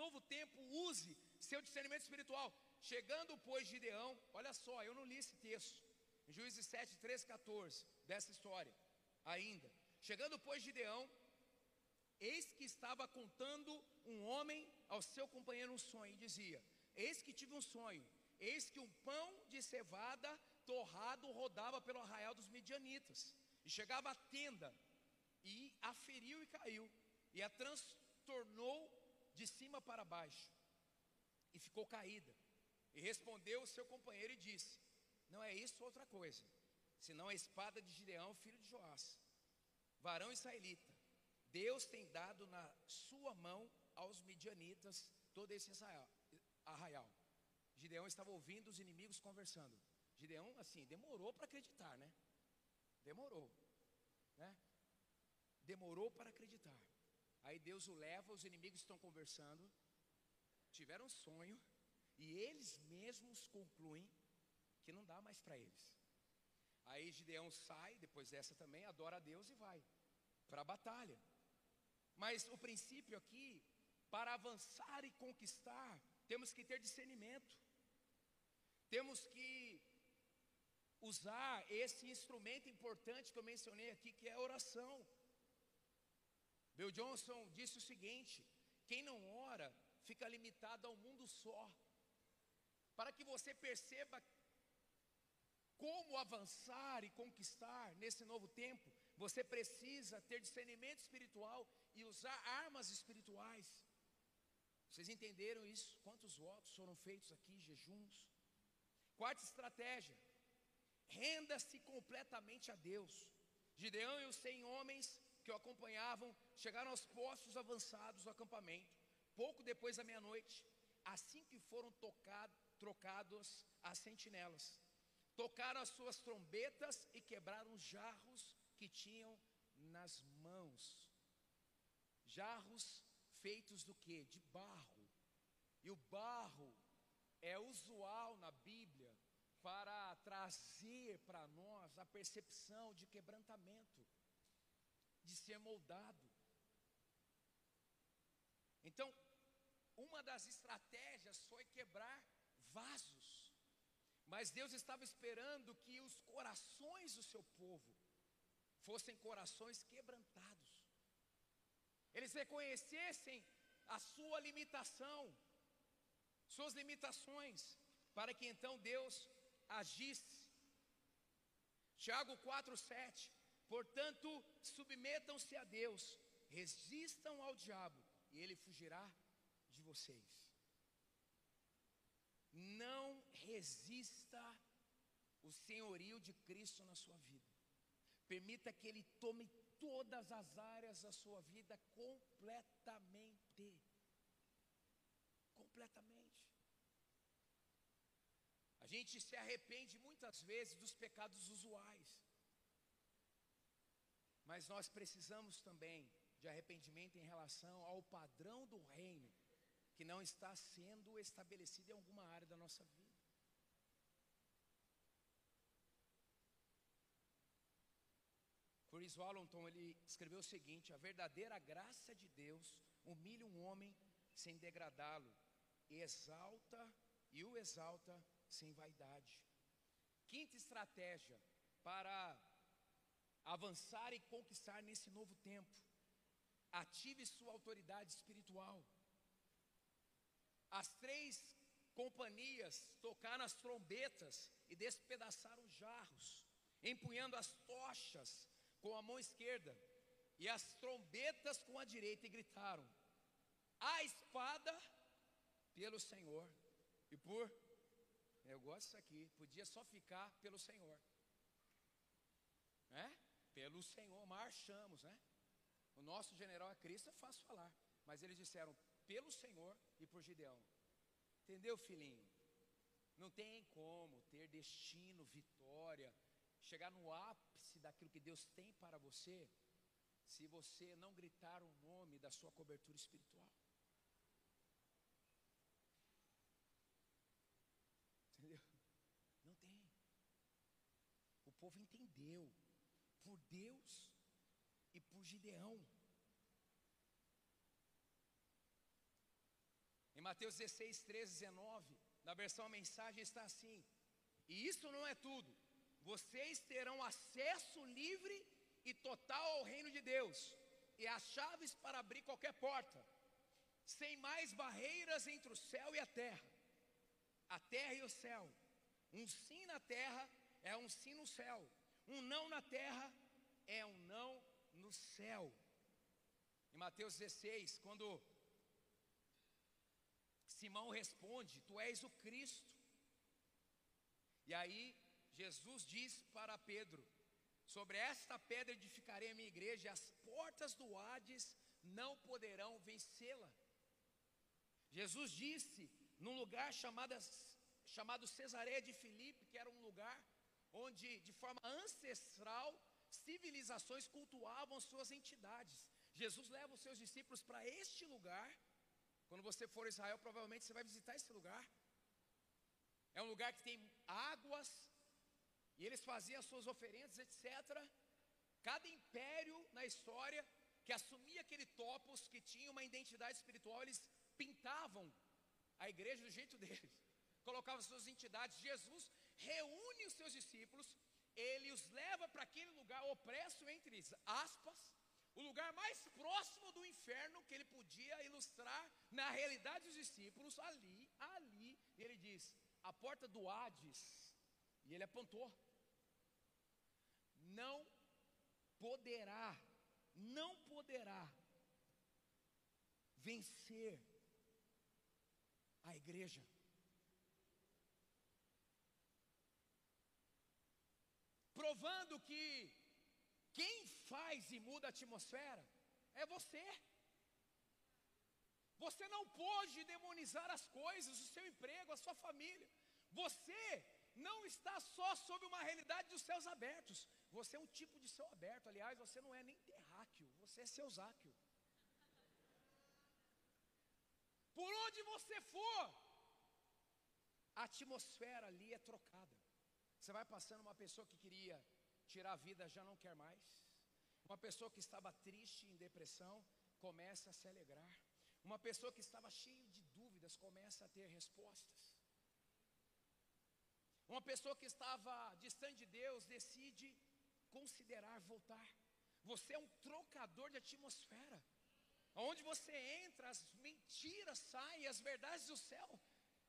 [0.00, 1.14] novo tempo, use
[1.50, 2.48] seu discernimento espiritual.
[2.90, 5.80] Chegando, pois, Gideão, olha só, eu não li esse texto,
[6.28, 8.74] Juízes 7, 13, 14, dessa história,
[9.24, 9.70] ainda.
[10.00, 11.02] Chegando, pois, Gideão,
[12.20, 13.72] eis que estava contando
[14.04, 16.62] um homem ao seu companheiro um sonho, e dizia:
[16.96, 18.04] Eis que tive um sonho,
[18.40, 20.30] eis que um pão de cevada
[20.64, 24.74] torrado rodava pelo arraial dos midianitas, e chegava à tenda,
[25.44, 26.90] e a feriu e caiu,
[27.34, 28.78] e a transtornou
[29.34, 30.50] de cima para baixo,
[31.54, 32.34] e ficou caída.
[32.94, 34.78] E respondeu o seu companheiro e disse:
[35.30, 36.42] Não é isso outra coisa,
[36.98, 39.18] senão a espada de Gideão, filho de Joás,
[40.00, 40.92] varão israelita.
[41.50, 45.70] Deus tem dado na sua mão aos midianitas todo esse
[46.64, 47.08] arraial.
[47.76, 49.76] Gideão estava ouvindo os inimigos conversando.
[50.16, 52.12] Gideão, assim, demorou para acreditar, né?
[53.02, 53.52] Demorou,
[54.38, 54.56] né?
[55.64, 56.78] Demorou para acreditar.
[57.44, 59.70] Aí Deus o leva, os inimigos estão conversando,
[60.78, 61.60] tiveram um sonho,
[62.18, 64.08] e eles mesmos concluem
[64.82, 65.82] que não dá mais para eles.
[66.92, 69.82] Aí Gideão sai, depois dessa também, adora a Deus e vai
[70.50, 71.18] para a batalha.
[72.16, 73.62] Mas o princípio aqui,
[74.10, 75.92] para avançar e conquistar,
[76.26, 77.52] temos que ter discernimento.
[78.90, 79.80] Temos que
[81.00, 84.94] usar esse instrumento importante que eu mencionei aqui, que é a oração.
[86.76, 88.34] Bill Johnson disse o seguinte:
[88.86, 89.18] quem não
[89.50, 89.72] ora
[90.08, 91.60] fica limitado ao mundo só.
[92.96, 94.22] Para que você perceba
[95.76, 101.60] como avançar e conquistar nesse novo tempo, você precisa ter discernimento espiritual
[101.94, 103.66] e usar armas espirituais.
[104.88, 105.98] Vocês entenderam isso?
[106.06, 108.16] Quantos votos foram feitos aqui, jejuns?
[109.16, 110.16] Quarta estratégia:
[111.08, 113.26] renda-se completamente a Deus.
[113.76, 115.06] Gideão e os cem homens
[115.42, 119.01] que o acompanhavam chegaram aos postos avançados do acampamento,
[119.34, 120.64] pouco depois da meia-noite,
[121.04, 124.78] assim que foram tocado, trocados as sentinelas.
[125.36, 129.38] Tocaram as suas trombetas e quebraram os jarros que tinham
[129.76, 131.10] nas mãos.
[132.26, 133.02] Jarros
[133.40, 134.24] feitos do que?
[134.26, 135.08] De barro.
[135.82, 136.74] E o barro
[137.40, 139.12] é usual na Bíblia
[139.62, 144.04] para trazer para nós a percepção de quebrantamento,
[145.22, 146.20] de ser moldado.
[148.84, 149.12] Então,
[150.06, 152.18] uma das estratégias foi quebrar
[152.78, 153.28] vasos.
[154.32, 157.92] Mas Deus estava esperando que os corações do seu povo
[158.86, 160.70] fossem corações quebrantados.
[162.14, 163.38] Eles reconhecessem
[163.88, 165.20] a sua limitação,
[166.56, 167.60] suas limitações,
[168.14, 169.14] para que então Deus
[169.80, 170.40] agisse.
[171.98, 173.30] Tiago 4:7
[173.74, 176.02] Portanto, submetam-se a Deus,
[176.50, 177.98] resistam ao diabo,
[178.30, 179.04] e ele fugirá
[179.82, 180.26] de vocês.
[182.84, 183.06] Não
[183.46, 184.42] resista
[185.48, 187.50] o senhorio de Cristo na sua vida.
[188.32, 189.46] Permita que ele tome
[189.78, 193.66] todas as áreas da sua vida completamente.
[195.60, 196.22] Completamente.
[198.84, 202.10] A gente se arrepende muitas vezes dos pecados usuais.
[204.50, 206.00] Mas nós precisamos também
[206.40, 209.30] de arrependimento em relação ao padrão do reino,
[209.96, 213.12] que não está sendo estabelecido em alguma área da nossa vida.
[218.90, 223.94] Chris Wallington ele escreveu o seguinte: a verdadeira graça de Deus humilha um homem
[224.34, 225.32] sem degradá-lo,
[225.88, 226.82] exalta
[227.32, 228.14] e o exalta
[228.48, 229.40] sem vaidade.
[230.26, 231.38] Quinta estratégia
[231.82, 232.38] para
[233.44, 235.74] avançar e conquistar nesse novo tempo.
[236.70, 238.84] Ative sua autoridade espiritual.
[240.80, 241.34] As três
[241.94, 246.42] companhias tocaram as trombetas e despedaçaram jarros,
[246.82, 248.30] empunhando as tochas
[248.80, 249.76] com a mão esquerda
[250.38, 252.86] e as trombetas com a direita e gritaram:
[255.74, 256.46] pelo Senhor
[257.10, 257.50] e por.
[258.44, 260.98] Eu gosto disso aqui, podia só ficar pelo Senhor.
[262.92, 263.10] É?
[263.54, 265.16] Pelo Senhor, marchamos, né?
[265.96, 267.72] O nosso general é Cristo, é fácil falar.
[268.06, 268.74] Mas eles disseram
[269.12, 270.58] pelo Senhor e por Gideão.
[271.42, 272.24] Entendeu, filhinho?
[273.18, 276.10] Não tem como ter destino, vitória,
[276.70, 279.38] chegar no ápice daquilo que Deus tem para você,
[280.24, 283.52] se você não gritar o nome da sua cobertura espiritual.
[288.30, 288.58] Entendeu?
[289.44, 289.92] Não tem.
[291.44, 292.50] O povo entendeu
[293.22, 294.16] por Deus
[294.94, 295.76] e por Gideão.
[300.22, 301.96] Em Mateus 16, 13, 19,
[302.26, 303.84] na versão mensagem está assim:
[304.48, 305.52] E isso não é tudo,
[306.10, 308.36] vocês terão acesso livre
[308.84, 310.54] e total ao reino de Deus,
[310.96, 313.04] e as chaves para abrir qualquer porta,
[313.84, 316.52] sem mais barreiras entre o céu e a terra,
[317.48, 318.48] a terra e o céu.
[319.12, 320.24] Um sim na terra
[320.62, 321.68] é um sim no céu,
[322.06, 323.12] um não na terra
[323.66, 324.40] é um não
[324.74, 325.52] no céu.
[326.72, 328.22] Em Mateus 16, quando
[330.62, 332.70] Simão responde: Tu és o Cristo.
[334.48, 334.82] E aí
[335.40, 337.02] Jesus diz para Pedro:
[337.74, 341.44] Sobre esta pedra edificarei a minha igreja, e as portas do Hades
[342.00, 343.50] não poderão vencê-la.
[344.98, 345.84] Jesus disse
[346.24, 347.14] num lugar chamado,
[347.96, 350.18] chamado Cesareia de Filipe, que era um lugar
[350.84, 352.68] onde, de forma ancestral,
[353.24, 355.80] civilizações cultuavam suas entidades.
[356.14, 358.48] Jesus leva os seus discípulos para este lugar.
[359.32, 361.62] Quando você for a Israel, provavelmente você vai visitar esse lugar.
[363.18, 363.78] É um lugar que tem
[364.32, 364.70] águas,
[365.78, 367.46] e eles faziam as suas oferendas, etc.
[368.68, 370.42] Cada império na história
[370.84, 374.02] que assumia aquele topos, que tinha uma identidade espiritual, eles
[374.42, 375.06] pintavam
[375.78, 376.94] a igreja do jeito deles,
[377.48, 378.64] colocavam suas entidades.
[378.68, 379.10] Jesus
[379.50, 380.94] reúne os seus discípulos,
[381.34, 384.92] ele os leva para aquele lugar opresso, entre aspas,
[385.34, 391.10] o lugar mais próximo do inferno que ele podia ilustrar na realidade dos discípulos, ali,
[391.34, 392.52] ali, ele diz:
[392.82, 394.00] a porta do Hades,
[394.84, 395.52] e ele apontou,
[397.40, 397.86] não
[398.78, 399.60] poderá,
[400.14, 401.32] não poderá
[403.18, 404.00] vencer
[405.84, 406.44] a igreja.
[411.54, 412.70] Provando que
[413.58, 413.76] quem
[414.10, 415.64] faz e muda a atmosfera
[416.14, 416.64] é você.
[418.84, 422.68] Você não pode demonizar as coisas, o seu emprego, a sua família.
[423.22, 423.64] Você
[424.26, 427.08] não está só sob uma realidade dos céus abertos.
[427.30, 428.68] Você é um tipo de céu aberto.
[428.68, 431.32] Aliás, você não é nem terráqueo, você é seusáqueo.
[434.54, 435.84] Por onde você for,
[437.56, 439.38] a atmosfera ali é trocada.
[439.98, 441.62] Você vai passando uma pessoa que queria
[442.08, 443.42] tirar a vida já não quer mais.
[444.24, 446.44] Uma pessoa que estava triste, em depressão,
[446.78, 447.94] começa a se alegrar.
[448.44, 451.92] Uma pessoa que estava cheia de dúvidas começa a ter respostas.
[454.08, 456.94] Uma pessoa que estava distante de Deus decide
[457.50, 458.68] considerar voltar.
[459.24, 461.42] Você é um trocador de atmosfera.
[462.14, 462.74] Onde você
[463.04, 466.00] entra, as mentiras saem, as verdades do céu,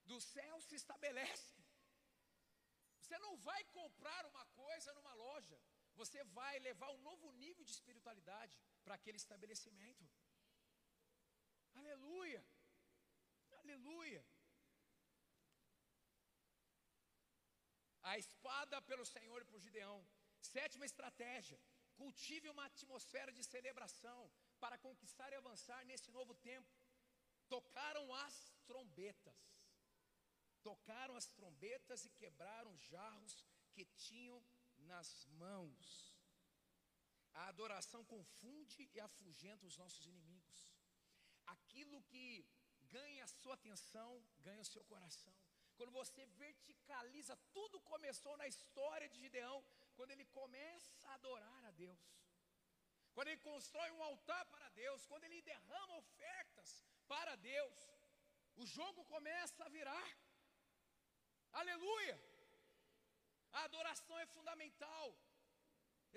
[0.03, 1.62] do céu se estabelecem.
[3.03, 5.57] Você não vai comprar uma coisa numa loja,
[6.01, 10.05] você vai levar um novo nível de espiritualidade para aquele estabelecimento.
[11.81, 12.41] Aleluia,
[13.61, 14.23] aleluia.
[18.11, 19.99] A espada pelo Senhor e por Gideão.
[20.53, 21.59] Sétima estratégia:
[22.01, 24.21] cultive uma atmosfera de celebração
[24.61, 26.71] para conquistar e avançar nesse novo tempo.
[27.55, 28.35] Tocaram as
[28.65, 29.41] trombetas.
[30.63, 33.35] Tocaram as trombetas e quebraram jarros
[33.73, 34.41] que tinham
[34.91, 36.13] nas mãos.
[37.33, 40.59] A adoração confunde e afugenta os nossos inimigos.
[41.55, 42.45] Aquilo que
[42.97, 44.09] ganha a sua atenção,
[44.47, 45.33] ganha o seu coração.
[45.75, 49.63] Quando você verticaliza, tudo começou na história de Gideão,
[49.95, 52.03] quando ele começa a adorar a Deus.
[53.13, 57.79] Quando ele constrói um altar para Deus, quando ele derrama ofertas para Deus,
[58.55, 60.07] o jogo começa a virar.
[61.61, 62.15] Aleluia!
[63.57, 65.07] A adoração é fundamental.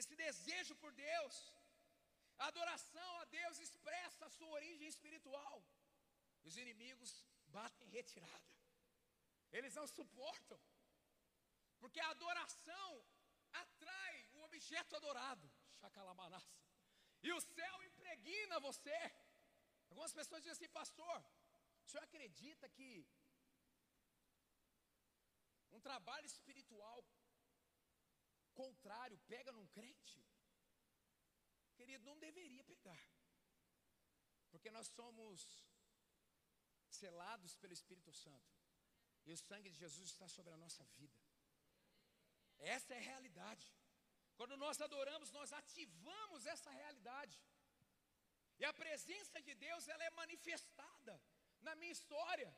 [0.00, 1.36] Esse desejo por Deus.
[2.38, 5.56] A adoração a Deus expressa a sua origem espiritual.
[6.48, 7.10] Os inimigos
[7.58, 8.52] batem retirada.
[9.52, 10.58] Eles não suportam.
[11.80, 12.90] Porque a adoração
[13.64, 15.46] atrai o objeto adorado.
[15.80, 16.54] Chacalamanassa.
[17.22, 18.98] E o céu impregna você.
[19.90, 21.18] Algumas pessoas dizem assim, pastor,
[21.86, 22.88] O senhor acredita que
[25.76, 26.98] um trabalho espiritual
[28.62, 30.18] contrário pega num crente?
[31.78, 33.04] Querido, não deveria pegar,
[34.50, 35.40] porque nós somos
[37.00, 38.52] selados pelo Espírito Santo,
[39.26, 41.20] e o sangue de Jesus está sobre a nossa vida.
[42.58, 43.66] Essa é a realidade.
[44.38, 47.36] Quando nós adoramos, nós ativamos essa realidade.
[48.58, 51.14] E a presença de Deus, ela é manifestada
[51.60, 52.50] na minha história.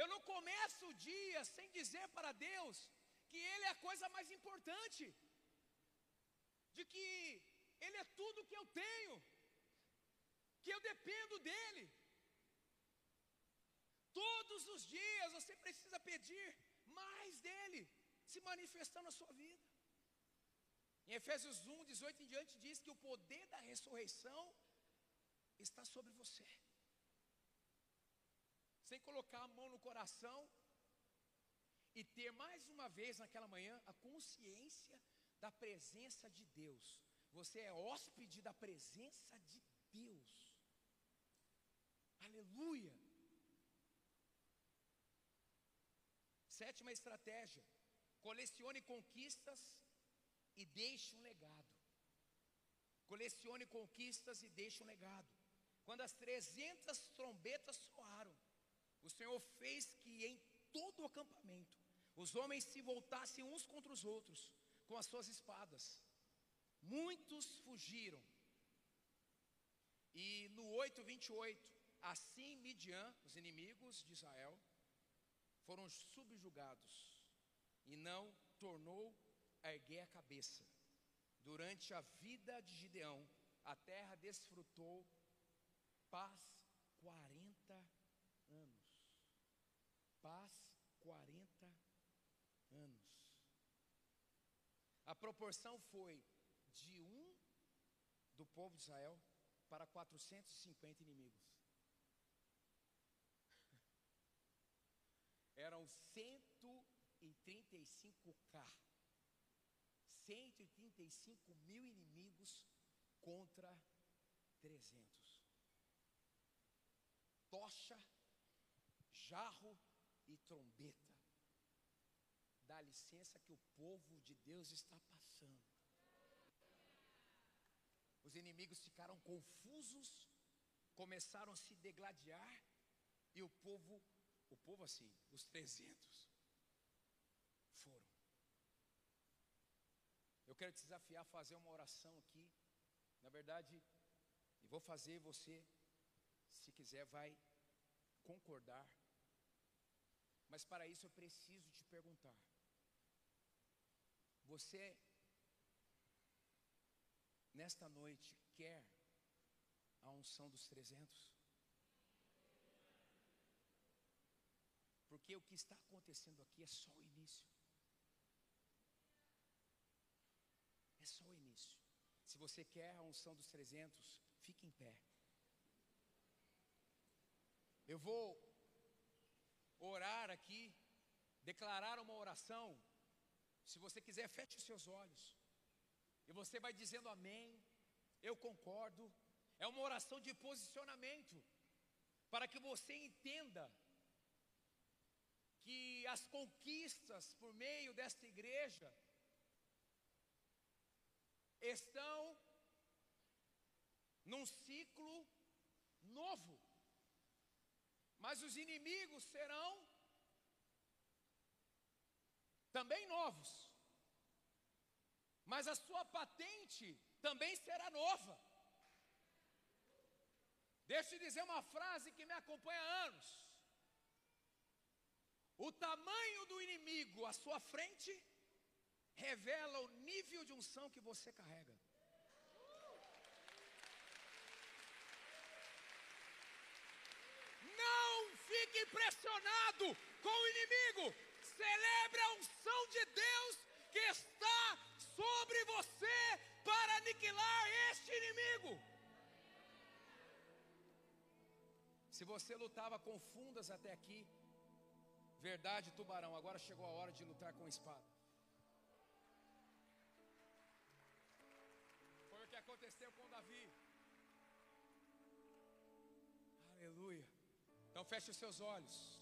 [0.00, 2.76] Eu não começo o dia sem dizer para Deus
[3.28, 5.04] que Ele é a coisa mais importante,
[6.76, 7.06] de que
[7.84, 9.16] Ele é tudo que eu tenho,
[10.62, 11.86] que eu dependo dEle.
[14.20, 16.46] Todos os dias você precisa pedir
[17.00, 17.82] mais dEle
[18.32, 19.66] se manifestar na sua vida.
[21.08, 24.42] Em Efésios 1, 18 em diante, diz que o poder da ressurreição
[25.66, 26.48] está sobre você.
[28.88, 30.38] Sem colocar a mão no coração
[31.94, 34.98] e ter mais uma vez naquela manhã a consciência
[35.42, 36.86] da presença de Deus.
[37.38, 39.60] Você é hóspede da presença de
[39.92, 40.36] Deus.
[42.20, 42.94] Aleluia.
[46.60, 47.64] Sétima estratégia:
[48.26, 49.60] colecione conquistas
[50.56, 51.74] e deixe um legado.
[53.06, 55.30] Colecione conquistas e deixe um legado.
[55.84, 58.34] Quando as 300 trombetas soaram,
[59.02, 60.40] o Senhor fez que em
[60.72, 61.76] todo o acampamento
[62.16, 64.52] os homens se voltassem uns contra os outros
[64.86, 66.02] com as suas espadas.
[66.80, 68.22] Muitos fugiram.
[70.14, 71.70] E no 8, 28,
[72.02, 74.58] assim Midian, os inimigos de Israel,
[75.64, 76.94] foram subjugados
[77.86, 79.16] e não tornou
[79.62, 80.64] a erguer a cabeça.
[81.42, 83.28] Durante a vida de Gideão,
[83.64, 85.06] a terra desfrutou
[86.10, 86.40] paz
[87.00, 87.74] 40
[88.50, 88.88] anos.
[90.20, 90.52] Paz
[91.00, 91.66] 40
[92.70, 93.08] anos.
[95.08, 96.22] A proporção foi
[96.74, 97.34] de um
[98.36, 99.18] do povo de Israel
[99.66, 101.48] para 450 inimigos.
[105.56, 108.70] Eram 135K.
[110.26, 112.62] 135 mil inimigos
[113.22, 113.82] contra
[114.60, 115.40] 300.
[117.48, 117.98] Tocha,
[119.10, 119.80] jarro
[120.26, 121.07] e trombeta.
[122.70, 125.60] Dá licença que o povo de Deus está passando.
[128.28, 130.08] Os inimigos ficaram confusos,
[130.94, 132.54] começaram a se degladiar,
[133.34, 134.02] e o povo,
[134.50, 136.30] o povo assim, os 300,
[137.82, 138.10] foram.
[140.46, 142.44] Eu quero te desafiar a fazer uma oração aqui.
[143.22, 143.82] Na verdade,
[144.62, 145.64] e vou fazer você,
[146.52, 147.30] se quiser, vai
[148.24, 148.86] concordar.
[150.48, 152.36] Mas para isso eu preciso te perguntar:
[154.48, 154.96] Você,
[157.52, 158.82] nesta noite, quer
[160.02, 161.30] a unção dos 300?
[165.08, 167.46] Porque o que está acontecendo aqui é só o início.
[171.08, 171.78] só o início.
[172.26, 174.94] Se você quer a unção dos 300, fique em pé.
[177.86, 178.24] Eu vou
[179.78, 180.74] orar aqui,
[181.42, 182.78] declarar uma oração.
[183.70, 185.24] Se você quiser, feche os seus olhos.
[186.28, 187.48] E você vai dizendo amém.
[188.22, 189.04] Eu concordo.
[189.60, 191.36] É uma oração de posicionamento.
[192.30, 193.64] Para que você entenda
[195.62, 198.90] que as conquistas por meio desta igreja
[201.60, 202.20] estão
[204.24, 205.26] num ciclo
[206.02, 206.58] novo.
[208.18, 209.87] Mas os inimigos serão
[212.78, 213.50] também novos.
[215.52, 216.86] Mas a sua patente
[217.26, 218.34] também será nova.
[220.92, 223.28] Deixa eu dizer uma frase que me acompanha há anos.
[225.66, 228.12] O tamanho do inimigo à sua frente
[229.26, 231.74] revela o nível de unção que você carrega.
[237.82, 238.12] Não
[238.50, 239.86] fique impressionado
[240.22, 241.27] com o inimigo.
[241.60, 243.54] Celebre a unção de Deus
[243.92, 244.60] que está
[245.16, 246.18] sobre você
[246.64, 248.72] para aniquilar este inimigo.
[252.10, 254.20] Se você lutava com fundas até aqui,
[255.40, 258.18] verdade, tubarão, agora chegou a hora de lutar com espada.
[262.68, 263.72] aconteceu com Davi.
[266.76, 267.26] Aleluia.
[267.90, 269.17] Então feche os seus olhos.